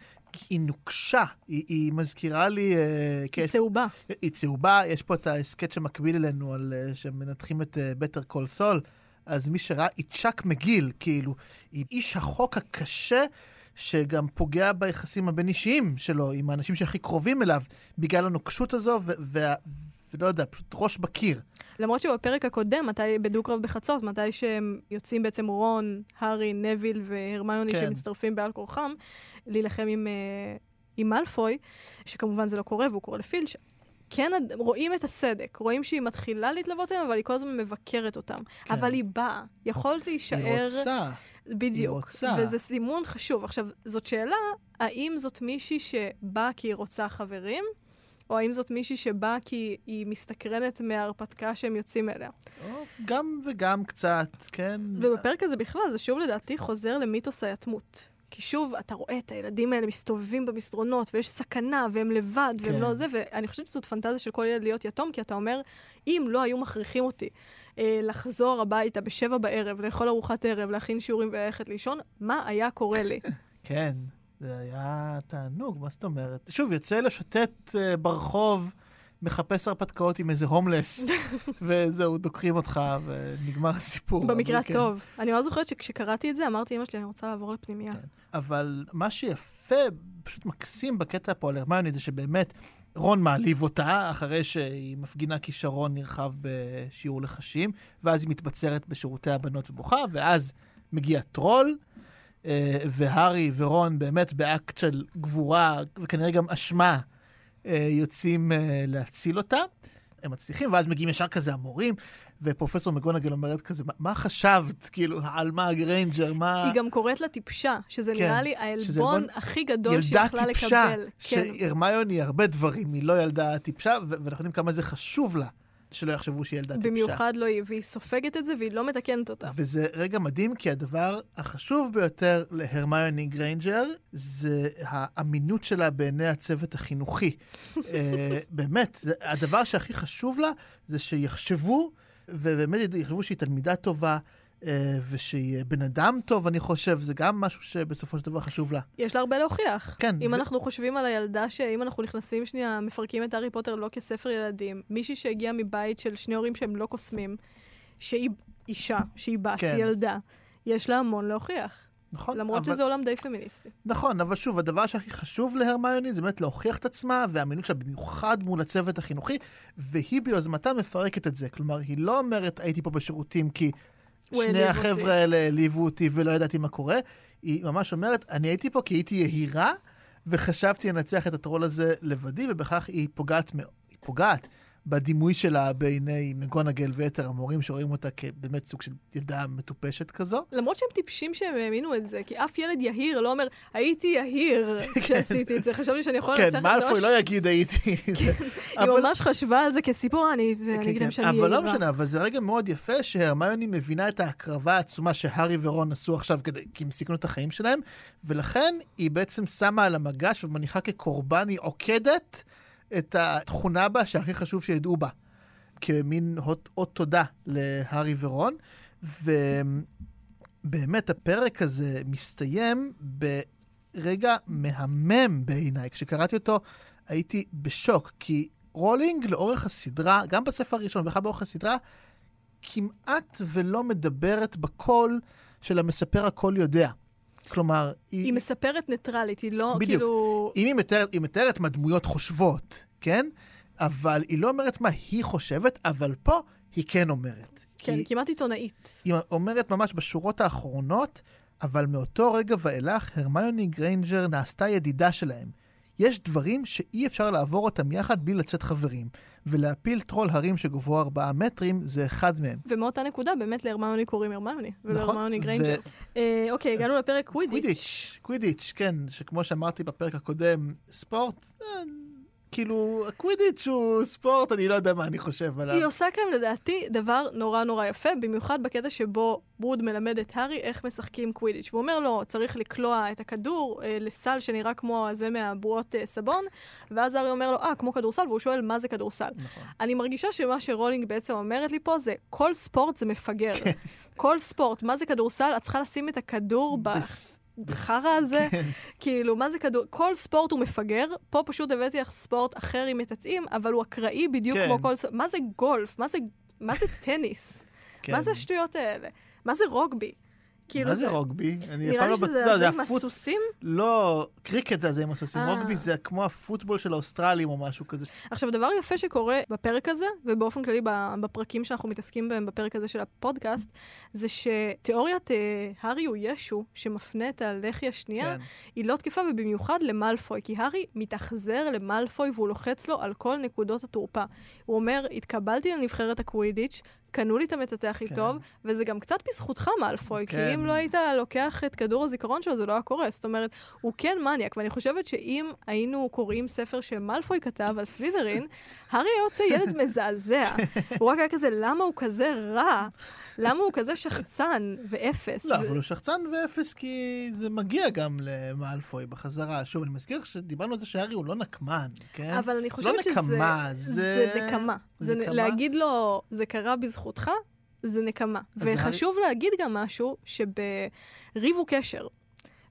[0.49, 2.75] היא נוקשה, היא, היא מזכירה לי...
[2.75, 3.85] אה, היא צהובה.
[4.21, 8.81] היא צהובה, יש פה את ההסכת שמקביל אלינו, על, uh, שמנתחים את בטר קול סול,
[9.25, 11.35] אז מי שראה, היא צ'אק מגיל, כאילו,
[11.71, 13.23] היא איש החוק הקשה,
[13.75, 17.61] שגם פוגע ביחסים הבין-אישיים שלו, עם האנשים שהכי קרובים אליו,
[17.97, 19.55] בגלל הנוקשות הזו, ו- וה-
[20.19, 21.41] ולא יודע, פשוט ראש בקיר.
[21.79, 27.85] למרות שבפרק הקודם, מתי, בדו-קרב בחצות, מתי שהם יוצאים בעצם רון, הארי, נביל והרמיוני כן.
[27.87, 28.91] שמצטרפים בעל כורחם,
[29.47, 30.55] להילחם עם, אה,
[30.97, 31.57] עם מאלפוי,
[32.05, 33.55] שכמובן זה לא קורה והוא קורא לפילץ',
[34.09, 38.35] כן רואים את הסדק, רואים שהיא מתחילה להתלוות אליהם, אבל היא כל הזמן מבקרת אותם.
[38.65, 38.73] כן.
[38.73, 40.63] אבל היא באה, יכולת היא להישאר...
[40.77, 41.11] רוצה.
[41.47, 41.93] בדיוק.
[42.05, 42.35] רוצה.
[42.37, 43.43] וזה סימון חשוב.
[43.43, 44.35] עכשיו, זאת שאלה,
[44.79, 47.63] האם זאת מישהי שבאה כי היא רוצה חברים,
[48.29, 52.29] או האם זאת מישהי שבאה כי היא מסתקרנת מההרפתקה שהם יוצאים אליה.
[53.05, 54.81] גם וגם קצת, כן.
[55.01, 58.09] ובפרק הזה בכלל, זה שוב לדעתי חוזר למיתוס היתמות.
[58.31, 62.79] כי שוב, אתה רואה את הילדים האלה מסתובבים במסדרונות, ויש סכנה, והם לבד, והם כן.
[62.79, 65.61] לא זה, ואני חושבת שזאת פנטזיה של כל ילד להיות יתום, כי אתה אומר,
[66.07, 67.29] אם לא היו מכריחים אותי
[67.79, 73.03] אה, לחזור הביתה בשבע בערב, לאכול ארוחת ערב, להכין שיעורים וללכת לישון, מה היה קורה
[73.03, 73.19] לי?
[73.63, 73.93] כן,
[74.39, 76.49] זה היה תענוג, מה זאת אומרת?
[76.51, 78.73] שוב, יוצא לשוטט uh, ברחוב,
[79.21, 81.05] מחפש הרפתקאות עם איזה הומלס,
[81.61, 84.27] וזהו, דוקרים אותך, ונגמר הסיפור.
[84.27, 84.73] במקרה כן.
[84.73, 85.01] הטוב.
[85.19, 87.93] אני ממש זוכרת שכשקראתי את זה, אמרתי לאמא שלי, אני רוצה לעבור לפנימייה.
[87.93, 87.99] כן.
[88.33, 89.75] אבל מה שיפה,
[90.23, 92.53] פשוט מקסים בקטע פה על הרמיוני, זה שבאמת
[92.95, 97.71] רון מעליב אותה, אחרי שהיא מפגינה כישרון נרחב בשיעור לחשים,
[98.03, 100.51] ואז היא מתבצרת בשירותי הבנות ובוכה, ואז
[100.93, 101.94] מגיע טרול, אה,
[102.89, 106.99] והארי ורון באמת באקט של גבורה וכנראה גם אשמה
[107.65, 109.57] אה, יוצאים אה, להציל אותה.
[110.23, 111.95] הם מצליחים, ואז מגיעים ישר כזה המורים,
[112.41, 116.63] ופרופסור מקגונגל אומרת כזה, "מה- חשבת, כאילו, על מה גריינג'ר, מה...
[116.63, 120.25] היא גם קוראת לה טיפשה, שזה כן, נראה לי העלבון עלבון- הכי גדול שהיא ילדה
[120.25, 121.05] יכלה טיפשה, לקבל.
[121.19, 121.43] כן.
[121.59, 125.47] שהרמיוני היא הרבה דברים, היא לא ילדה טיפשה, ואנחנו יודעים כמה זה חשוב לה,
[125.95, 126.89] שלא יחשבו שהיא ילדה טיפשה.
[126.89, 129.51] במיוחד לא היא, והיא סופגת את זה והיא לא מתקנת אותה.
[129.55, 137.35] וזה רגע מדהים, כי הדבר החשוב ביותר להרמיוני גריינג'ר זה האמינות שלה בעיני הצוות החינוכי.
[137.77, 140.51] אה, באמת, זה, הדבר שהכי חשוב לה
[140.87, 141.91] זה שיחשבו,
[142.29, 144.17] ובאמת יחשבו שהיא תלמידה טובה.
[144.63, 148.79] אה, ושהיא בן אדם טוב, אני חושב, זה גם משהו שבסופו של דבר חשוב לה.
[148.97, 149.95] יש לה הרבה להוכיח.
[149.99, 153.75] כן, אם ו- אנחנו חושבים על הילדה, שאם אנחנו נכנסים שנייה, מפרקים את הארי פוטר
[153.75, 157.35] לא כספר ילדים, מישהי שהגיעה מבית של שני הורים שהם לא קוסמים,
[157.99, 158.29] שהיא
[158.67, 159.75] אישה, שהיא בת, כן.
[159.79, 160.17] ילדה,
[160.65, 161.71] יש לה המון להוכיח.
[162.13, 162.37] נכון?
[162.37, 163.69] למרות אבל- שזה עולם די פמיניסטי.
[163.85, 168.43] נכון, אבל שוב, הדבר שהכי חשוב להרמיוני זה באמת להוכיח את עצמה, והאמינות שלה במיוחד
[168.43, 169.37] מול הצוות החינוכי,
[169.77, 171.49] והיא ביוזמתה מפרקת את זה.
[171.49, 173.71] כלומר, היא לא אומרת, הייתי פה בשירותים כי
[174.33, 176.97] שני החבר'ה אותי." האלה העליבו אותי ולא ידעתי מה קורה.
[177.41, 179.71] היא ממש אומרת, אני הייתי פה כי הייתי יהירה,
[180.27, 183.51] וחשבתי לנצח את הטרול הזה לבדי, ובכך היא פוגעת,
[183.89, 184.47] היא פוגעת
[184.87, 190.45] בדימוי שלה בעיני מגונגל ויתר המורים שרואים אותה כבאמת סוג של ילדה מטופשת כזו.
[190.51, 194.79] למרות שהם טיפשים שהם האמינו את זה, כי אף ילד יהיר לא אומר, הייתי יהיר
[195.01, 196.69] כשעשיתי את זה, חשבתי שאני יכולה לנצח כן, את זה.
[196.69, 197.95] מאלפוי ממש- לא יגיד הייתי...
[198.19, 198.31] זה-
[198.79, 201.47] היא ממש חשבה על זה כסיפור, אני כן, אגיד כן, להם שאני יהירה.
[201.47, 205.91] אבל לא משנה, אבל זה רגע מאוד יפה שהרמיוני מבינה את ההקרבה העצומה שהארי ורון
[205.91, 206.39] עשו עכשיו
[206.73, 207.79] כי הם סיכנו את החיים שלהם,
[208.23, 212.43] ולכן היא בעצם שמה על המגש ומניחה כקורבן, היא עוקדת
[212.97, 215.09] את התכונה בה שהכי חשוב שידעו בה,
[215.81, 218.55] כמין אות, אות תודה להארי ורון,
[220.63, 225.89] ובאמת הפרק הזה מסתיים ברגע מהמם בעיניי.
[225.89, 226.59] כשקראתי אותו
[227.07, 231.77] הייתי בשוק, כי רולינג לאורך הסדרה, גם בספר הראשון ובכלל באורך הסדרה,
[232.61, 235.19] כמעט ולא מדברת בקול
[235.61, 236.91] של המספר הכל יודע.
[237.47, 239.89] כלומר, היא מספרת ניטרלית, היא לא בדיוק.
[239.89, 240.51] כאילו...
[240.55, 243.29] אם היא מתארת, היא מתארת מה דמויות חושבות, כן?
[243.79, 246.39] אבל היא לא אומרת מה היא חושבת, אבל פה
[246.75, 247.65] היא כן אומרת.
[247.77, 249.01] כן, כי כמעט עיתונאית.
[249.05, 251.21] היא אומרת ממש בשורות האחרונות,
[251.61, 255.64] אבל מאותו רגע ואילך, הרמיוני גריינג'ר נעשתה ידידה שלהם.
[255.99, 259.07] יש דברים שאי אפשר לעבור אותם יחד בלי לצאת חברים,
[259.45, 262.59] ולהפיל טרול הרים שגובהו ארבעה מטרים זה אחד מהם.
[262.65, 265.75] ומאותה נקודה באמת להרמיוני קוראים הרמיוני, נכון, ולהרמיוני ו- גריינג'ר.
[266.17, 267.61] אה, אוקיי, הגענו לפרק קווידיץ'.
[267.61, 271.67] קווידיץ', קווידיץ', כן, שכמו שאמרתי בפרק הקודם, ספורט, אה,
[272.55, 275.75] כאילו, קווידיץ' הוא ספורט, אני לא יודע מה אני חושב עליו.
[275.75, 280.57] היא עושה כאן לדעתי דבר נורא נורא יפה, במיוחד בקטע שבו ווד מלמד את הארי
[280.57, 281.69] איך משחקים קווידיץ'.
[281.73, 286.45] והוא אומר לו, צריך לקלוע את הכדור אה, לסל שנראה כמו הזה מהבועות אה, סבון,
[286.91, 289.29] ואז הארי אומר לו, אה, כמו כדורסל, והוא שואל, מה זה כדורסל?
[289.35, 289.63] נכון.
[289.79, 293.53] אני מרגישה שמה שרולינג בעצם אומרת לי פה זה, כל ספורט זה מפגר.
[293.53, 293.71] כן.
[294.15, 295.53] כל ספורט, מה זה כדורסל?
[295.57, 296.89] את צריכה לשים את הכדור ב...
[297.57, 298.61] בחרא הזה, כן.
[298.99, 299.83] כאילו, מה זה כדור...
[299.89, 304.27] כל ספורט הוא מפגר, פה פשוט הבאתי לך ספורט אחר עם מטאטאים, אבל הוא אקראי
[304.27, 304.65] בדיוק כן.
[304.67, 305.13] כמו כל ספורט.
[305.13, 305.99] מה זה גולף?
[305.99, 306.17] מה זה,
[306.59, 307.63] מה זה טניס?
[308.01, 308.11] כן.
[308.11, 309.09] מה זה השטויות האלה?
[309.45, 310.11] מה זה רוגבי?
[310.67, 311.57] כאילו מה זה רוגבי?
[311.69, 312.97] אני אף נראה פעם לי לא שזה בטוח, זה זה עם הפוט...
[312.97, 313.41] הסוסים.
[313.61, 315.53] לא, קריקט זה הזה עם הסוסים, אה.
[315.53, 318.05] רוגבי זה כמו הפוטבול של האוסטרלים או משהו כזה.
[318.31, 320.81] עכשיו, דבר יפה שקורה בפרק הזה, ובאופן כללי
[321.21, 323.69] בפרקים שאנחנו מתעסקים בהם בפרק הזה של הפודקאסט,
[324.13, 328.41] זה שתיאוריית אה, הארי הוא ישו, שמפנה את הלחי השנייה, כן.
[328.75, 333.83] היא לא תקפה, ובמיוחד למלפוי, כי הארי מתאכזר למלפוי והוא לוחץ לו על כל נקודות
[333.83, 334.23] התורפה.
[334.65, 336.81] הוא אומר, התקבלתי לנבחרת הקווידיץ',
[337.15, 338.15] קנו לי את המטאטא הכי כן.
[338.15, 340.37] טוב, וזה גם קצת בזכותך, מאלפוי, כן.
[340.37, 343.09] כי אם לא היית לוקח את כדור הזיכרון שלו, זה לא היה קורה.
[343.09, 343.51] זאת אומרת,
[343.81, 348.47] הוא כן מניאק, ואני חושבת שאם היינו קוראים ספר שמאלפוי כתב על סלידרין,
[348.91, 350.45] הארי היה יוצא ילד מזעזע.
[350.99, 352.87] הוא רק היה כזה, למה הוא כזה רע?
[353.37, 355.45] למה הוא כזה שחצן ואפס?
[355.45, 359.65] לא, אבל הוא שחצן ואפס כי זה מגיע גם למאלפוי בחזרה.
[359.65, 362.33] שוב, אני מזכיר לך שדיברנו על זה שהארי הוא לא נקמן, כן?
[362.33, 363.11] אבל אני זה חושבת לא שזה...
[363.11, 364.41] נקמה, זה זה...
[364.47, 364.77] נקמה.
[364.99, 365.33] זה נקמה?
[365.33, 367.31] להגיד לו, זה קרה בזכותך,
[367.83, 368.41] זה נקמה.
[368.57, 372.07] וחשוב להגיד גם משהו, שבריב הוא קשר.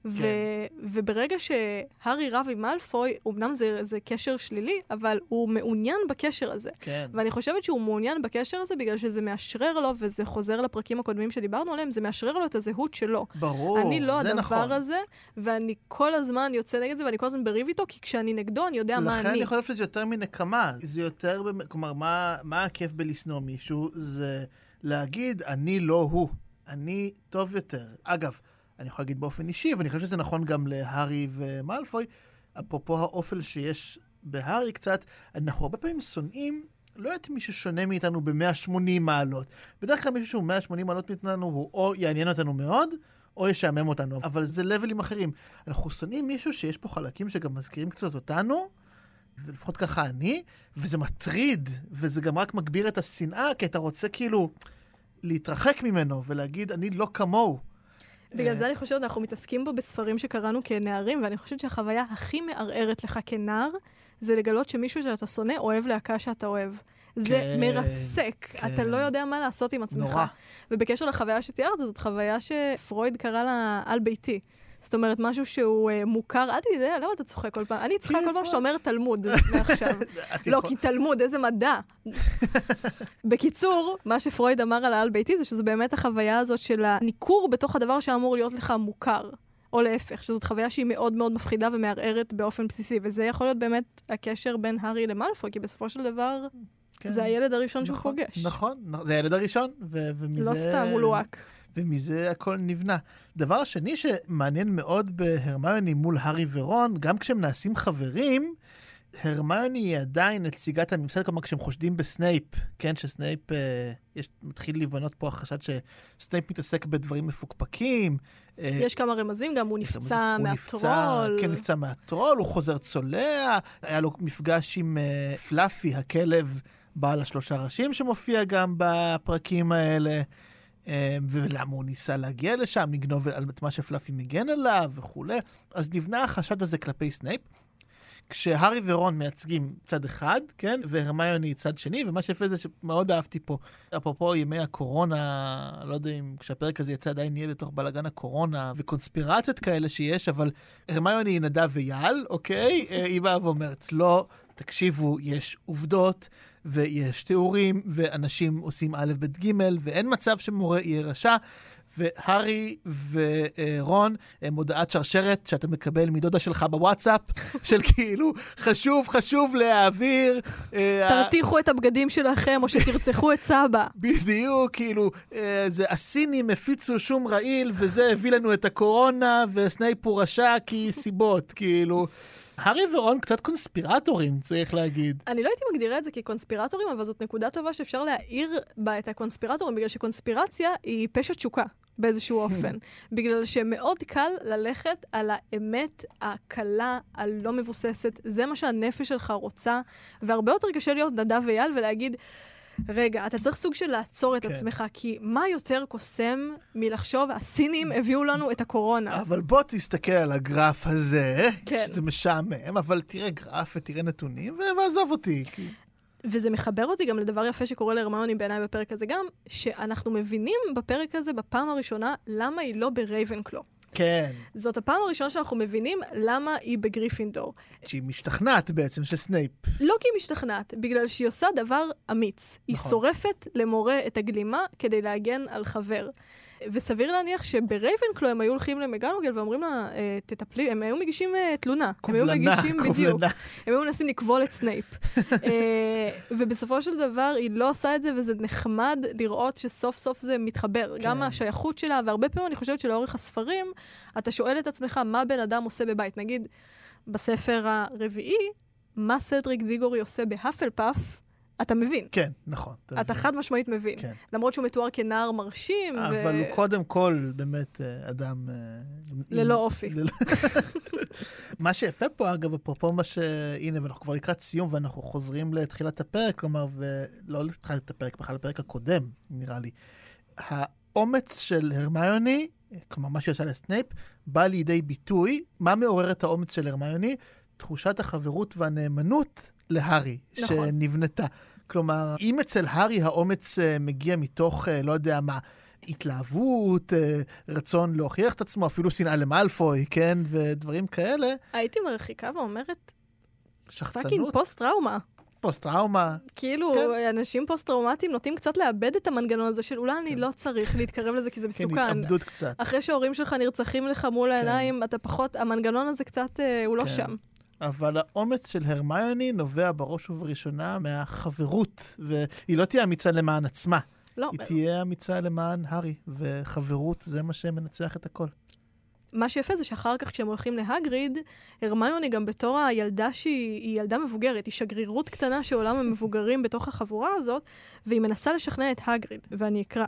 [0.05, 0.75] ו- כן.
[0.83, 6.69] וברגע שהארי רב עם מאלפוי, אמנם זה, זה קשר שלילי, אבל הוא מעוניין בקשר הזה.
[6.79, 7.09] כן.
[7.13, 11.73] ואני חושבת שהוא מעוניין בקשר הזה בגלל שזה מאשרר לו, וזה חוזר לפרקים הקודמים שדיברנו
[11.73, 13.25] עליהם, זה מאשרר לו את הזהות שלו.
[13.35, 14.71] ברור, אני לא זה הדבר נכון.
[14.71, 14.97] הזה,
[15.37, 18.77] ואני כל הזמן יוצא נגד זה, ואני כל הזמן בריב איתו, כי כשאני נגדו, אני
[18.77, 19.37] יודע מה לכן אני.
[19.37, 20.73] אני חושב שזה יותר מנקמה.
[20.81, 23.89] זה יותר, כלומר, מה, מה הכיף בלשנוא מישהו?
[23.93, 24.43] זה
[24.83, 26.29] להגיד, אני לא הוא.
[26.67, 27.85] אני טוב יותר.
[28.03, 28.39] אגב,
[28.79, 32.05] אני יכול להגיד באופן אישי, ואני חושב שזה נכון גם להארי ומאלפוי,
[32.59, 38.99] אפרופו האופל שיש בהארי קצת, אנחנו הרבה פעמים שונאים לא את מי ששונה מאיתנו ב-180
[39.01, 39.47] מעלות.
[39.81, 42.89] בדרך כלל מישהו שהוא 180 מעלות מאיתנו, הוא או יעניין אותנו מאוד,
[43.37, 45.31] או ישעמם אותנו, אבל זה לבלים אחרים.
[45.67, 48.69] אנחנו שונאים מישהו שיש פה חלקים שגם מזכירים קצת אותנו,
[49.45, 50.43] ולפחות ככה אני,
[50.77, 54.51] וזה מטריד, וזה גם רק מגביר את השנאה, כי אתה רוצה כאילו
[55.23, 57.74] להתרחק ממנו ולהגיד, אני לא כמוהו.
[58.35, 63.03] בגלל זה אני חושבת, אנחנו מתעסקים בו בספרים שקראנו כנערים, ואני חושבת שהחוויה הכי מערערת
[63.03, 63.69] לך כנער,
[64.21, 66.73] זה לגלות שמישהו שאתה שונא אוהב להקה שאתה אוהב.
[67.15, 68.73] זה כן, מרסק, כן.
[68.73, 70.09] אתה לא יודע מה לעשות עם עצמך.
[70.09, 70.25] נורא.
[70.71, 74.39] ובקשר לחוויה שתיארת, זאת חוויה שפרויד קרא לה על-ביתי.
[74.85, 77.81] זאת אומרת, משהו שהוא אה, מוכר, אל תדע, למה אתה צוחק כל פעם?
[77.81, 79.93] אני צריכה כל פעם שאתה אומר תלמוד מעכשיו.
[80.47, 81.79] לא, כי תלמוד, איזה מדע.
[83.25, 87.99] בקיצור, מה שפרויד אמר על העל-ביתי זה שזו באמת החוויה הזאת של הניכור בתוך הדבר
[87.99, 89.29] שאמור להיות לך מוכר.
[89.73, 94.01] או להפך, שזאת חוויה שהיא מאוד מאוד מפחידה ומערערת באופן בסיסי, וזה יכול להיות באמת
[94.09, 96.47] הקשר בין הארי למאלפוי, כי בסופו של דבר
[96.99, 97.11] כן.
[97.11, 98.45] זה הילד הראשון שהוא נכון, פוגש.
[98.45, 100.49] נכון, נכון, זה הילד הראשון, ומזה...
[100.49, 101.37] לא סתם, הוא לוהק.
[101.77, 102.97] ומזה הכל נבנה.
[103.37, 108.55] דבר שני שמעניין מאוד בהרמיוני מול הארי ורון, גם כשהם נעשים חברים,
[109.23, 112.43] הרמיוני היא עדיין נציגת הממסד, כלומר כשהם חושדים בסנייפ,
[112.79, 118.17] כן, שסנייפ, אה, יש, מתחיל להיבנות פה החשד שסנייפ מתעסק בדברים מפוקפקים.
[118.59, 121.37] אה, יש כמה רמזים, גם הוא נפצע מהטרול.
[121.41, 126.61] כן, נפצע מהטרול, הוא חוזר צולע, היה לו מפגש עם uh, פלאפי, הכלב
[126.95, 130.21] בעל השלושה ראשים שמופיע גם בפרקים האלה.
[130.85, 130.87] Um,
[131.29, 135.37] ולמה הוא ניסה להגיע לשם, לגנוב את מה שפלאפי מגן עליו וכולי.
[135.73, 137.41] אז נבנה החשד הזה כלפי סנייפ.
[138.29, 143.57] כשהארי ורון מייצגים צד אחד, כן, והרמיוני צד שני, ומה שיפה זה שמאוד אהבתי פה,
[143.97, 149.59] אפרופו ימי הקורונה, לא יודע אם כשהפרק הזה יצא עדיין נהיה בתוך בלאגן הקורונה וקונספירציות
[149.59, 150.51] כאלה שיש, אבל
[150.89, 152.85] הרמיוני היא נדב אייל, אוקיי?
[152.91, 156.29] אה, היא באה ואומרת, לא, תקשיבו, יש עובדות
[156.65, 161.35] ויש תיאורים, ואנשים עושים א', ב', ג', ואין מצב שמורה יהיה רשע.
[161.97, 162.75] והארי
[163.11, 167.21] ורון, הם הודעת שרשרת שאתה מקבל מדודה שלך בוואטסאפ,
[167.63, 170.39] של כאילו, חשוב, חשוב להעביר.
[170.73, 173.87] אה, תרתיחו את הבגדים שלכם, או שתרצחו את סבא.
[174.01, 180.21] בדיוק, כאילו, אה, זה הסינים הפיצו שום רעיל, וזה הביא לנו את הקורונה, וסנייפ הוא
[180.21, 182.07] רשע כי סיבות, כאילו.
[182.57, 185.23] הארי ורון קצת קונספירטורים, צריך להגיד.
[185.27, 189.07] אני לא הייתי מגדירה את זה כקונספירטורים, אבל זאת נקודה טובה שאפשר להעיר בה את
[189.07, 191.63] הקונספירטורים, בגלל שקונספירציה היא פשע תשוקה.
[191.97, 192.77] באיזשהו אופן.
[193.11, 198.19] בגלל שמאוד קל ללכת על האמת הקלה, הלא מבוססת.
[198.23, 199.81] זה מה שהנפש שלך רוצה,
[200.21, 202.15] והרבה יותר קשה להיות נדב אייל ולהגיד,
[202.89, 204.51] רגע, אתה צריך סוג של לעצור את כן.
[204.51, 206.39] עצמך, כי מה יותר קוסם
[206.75, 209.21] מלחשוב, הסינים הביאו לנו את הקורונה.
[209.21, 211.83] אבל בוא תסתכל על הגרף הזה, כן.
[211.87, 215.43] שזה משעמם, אבל תראה גרף ותראה נתונים, ועזוב אותי.
[215.51, 215.67] כי-
[216.31, 221.15] וזה מחבר אותי גם לדבר יפה שקורה להרמיוני בעיניי בפרק הזה גם, שאנחנו מבינים בפרק
[221.15, 223.63] הזה בפעם הראשונה למה היא לא ברייבנקלו.
[223.95, 227.53] כן, זאת הפעם הראשונה שאנחנו מבינים למה היא בגריפינדור.
[227.85, 229.51] שהיא משתכנעת בעצם שסנייפ.
[229.81, 232.57] לא כי היא משתכנעת, בגלל שהיא עושה דבר אמיץ.
[232.67, 232.89] היא נכון.
[232.91, 236.09] שורפת למורה את הגלימה כדי להגן על חבר.
[236.71, 241.55] וסביר להניח שברייבנקלו הם היו הולכים למקגונגל ואומרים לה, "אה, תטפלי, הם היו מגישים אה,
[241.59, 241.85] תלונה.
[241.85, 243.11] הם היו קובלנה, מגישים, בדיוק.
[243.11, 243.31] קובלנה.
[243.67, 244.85] הם היו מנסים לקבול את סנייפ.
[245.43, 250.37] אה, ובסופו של דבר היא לא עושה את זה, וזה נחמד לראות שסוף סוף זה
[250.37, 250.93] מתחבר.
[250.97, 251.03] כן.
[251.03, 253.65] גם השייכות שלה, והרבה פעמים אני חושבת שלאורך הספרים,
[254.17, 256.17] אתה שואל את עצמך מה בן אדם עושה בבית.
[256.17, 256.47] נגיד,
[257.07, 258.49] בספר הרביעי,
[258.95, 260.97] מה סדריק דיגורי עושה בהאפל פאף,
[261.61, 262.07] אתה מבין.
[262.11, 262.73] כן, נכון.
[262.87, 263.15] אתה מבין.
[263.15, 263.99] חד משמעית מבין.
[263.99, 264.11] כן.
[264.33, 268.49] למרות שהוא מתואר כנער מרשים, אבל הוא קודם כל באמת אה, אדם...
[268.49, 268.55] אה,
[269.31, 269.89] ללא עם- אופי.
[269.89, 270.11] ללא-
[271.59, 273.17] מה שיפה פה, אגב, אפרופו מה ש...
[273.59, 278.59] הנה, ואנחנו כבר לקראת סיום, ואנחנו חוזרים לתחילת הפרק, כלומר, ולא לתחילת הפרק, בכלל לפרק
[278.59, 279.69] הקודם, נראה לי.
[280.37, 282.47] האומץ של הרמיוני,
[282.87, 283.85] כלומר, מה שהיא עושה לסנייפ,
[284.27, 285.43] בא לידי ביטוי.
[285.59, 287.15] מה מעורר את האומץ של הרמיוני?
[287.57, 290.67] תחושת החברות והנאמנות להארי, נכון.
[290.67, 291.25] שנבנתה.
[291.67, 295.39] כלומר, אם אצל הארי האומץ אה, מגיע מתוך, אה, לא יודע מה,
[295.87, 302.67] התלהבות, אה, רצון להוכיח את עצמו, אפילו שנאה למאלפוי, כן, ודברים כאלה, הייתי מרחיקה ואומרת,
[302.67, 304.97] fucking שחצנות, פוסט-טראומה.
[305.39, 307.17] פוסט-טראומה, כאילו, כן.
[307.17, 311.29] אנשים פוסט-טראומטיים נוטים קצת לאבד את המנגנון הזה של אולי אני לא צריך להתקרב לזה
[311.29, 311.81] כי זה כן, מסוכן.
[311.81, 312.55] התאבדות קצת.
[312.57, 316.83] אחרי שההורים שלך נרצחים לך מול העיניים, אתה פחות, המנגנון הזה קצת, אה, הוא לא
[316.83, 316.89] כן.
[316.89, 317.15] שם.
[317.61, 323.79] אבל האומץ של הרמיוני נובע בראש ובראשונה מהחברות, והיא לא תהיה אמיצה למען עצמה,
[324.17, 328.27] לא, היא תהיה אמיצה למען הארי, וחברות זה מה שמנצח את הכל.
[329.15, 331.17] מה שיפה זה שאחר כך כשהם הולכים להגריד,
[331.61, 336.67] הרמיוני גם בתור הילדה שהיא היא ילדה מבוגרת, היא שגרירות קטנה של עולם המבוגרים בתוך
[336.67, 337.43] החבורה הזאת,
[337.85, 339.85] והיא מנסה לשכנע את הגריד, ואני אקרא.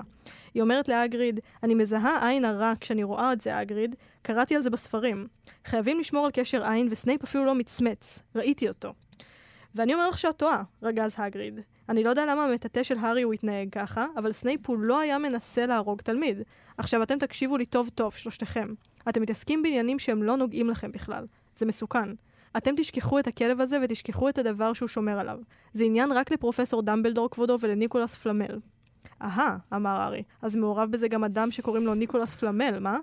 [0.53, 4.69] היא אומרת להגריד, אני מזהה עין הרע כשאני רואה את זה, הגריד, קראתי על זה
[4.69, 5.27] בספרים.
[5.65, 8.19] חייבים לשמור על קשר עין, וסנייפ אפילו לא מצמץ.
[8.35, 8.93] ראיתי אותו.
[9.75, 11.61] ואני אומר לך שאת טועה, רגז הגריד.
[11.89, 15.17] אני לא יודע למה המטאטא של הארי הוא התנהג ככה, אבל סנייפ הוא לא היה
[15.17, 16.38] מנסה להרוג תלמיד.
[16.78, 18.73] עכשיו אתם תקשיבו לי טוב טוב, שלושתכם.
[19.10, 21.26] אתם מתעסקים בעניינים שהם לא נוגעים לכם בכלל.
[21.56, 22.10] זה מסוכן.
[22.58, 25.39] אתם תשכחו את הכלב הזה ותשכחו את הדבר שהוא שומר עליו.
[25.73, 28.60] זה עניין רק לפרופסור דמבלדור כבודו ולניקולס פלמל.
[29.21, 32.97] אהה, אמר הארי, אז מעורב בזה גם אדם שקוראים לו ניקולס פלמל, מה?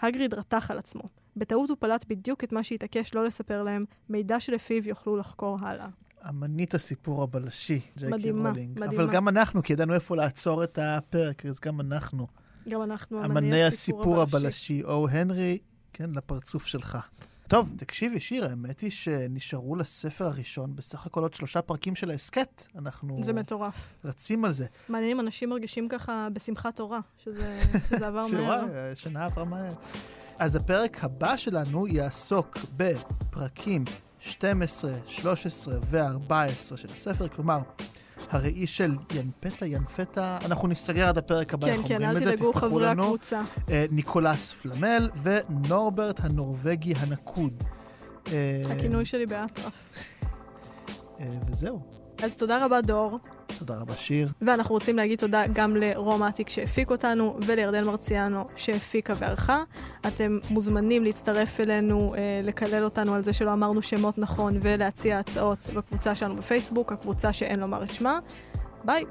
[0.00, 1.02] הגריד רתח על עצמו.
[1.36, 5.88] בטעות הוא פלט בדיוק את מה שהתעקש לא לספר להם, מידע שלפיו יוכלו לחקור הלאה.
[6.28, 8.78] אמנית הסיפור הבלשי, ג'יי קיי מדהימה, רולינג.
[8.80, 9.02] מדהימה.
[9.02, 12.26] אבל גם אנחנו, כי ידענו איפה לעצור את הפרק, אז גם אנחנו.
[12.68, 15.58] גם אנחנו אמני הסיפור הבלשי, או הנרי,
[15.92, 16.98] כן, לפרצוף שלך.
[17.48, 22.62] טוב, תקשיבי, שיר, האמת היא שנשארו לספר הראשון בסך הכל עוד שלושה פרקים של ההסכת.
[22.78, 23.74] אנחנו זה מטורף.
[24.04, 24.66] רצים על זה.
[24.88, 28.64] מעניין אם אנשים מרגישים ככה בשמחת תורה, שזה, שזה עבר מהר.
[28.94, 29.74] שנה עברה מהר.
[30.38, 33.84] אז הפרק הבא שלנו יעסוק בפרקים
[34.24, 37.58] 12, 13 ו-14 של הספר, כלומר,
[38.30, 42.20] הראי של ינפתה, ינפתה, אנחנו נסתגר עד הפרק הבא, כן, איך כן, אומרים את זה,
[42.20, 43.02] תדאגו תסלחו חברי לנו.
[43.02, 43.42] הקבוצה.
[43.70, 47.62] אה, ניקולס פלמל ונורברט הנורבגי הנקוד.
[48.32, 49.72] אה, הכינוי שלי באטרף.
[51.20, 51.80] אה, וזהו.
[52.22, 53.18] אז תודה רבה, דור.
[53.58, 54.28] תודה רבה, שיר.
[54.42, 59.62] ואנחנו רוצים להגיד תודה גם לרומטיק שהפיק אותנו ולירדן מרציאנו שהפיקה וערכה.
[60.06, 65.66] אתם מוזמנים להצטרף אלינו, אה, לקלל אותנו על זה שלא אמרנו שמות נכון ולהציע הצעות
[65.76, 68.18] בקבוצה שלנו בפייסבוק, הקבוצה שאין לומר את שמה.
[68.84, 69.04] ביי.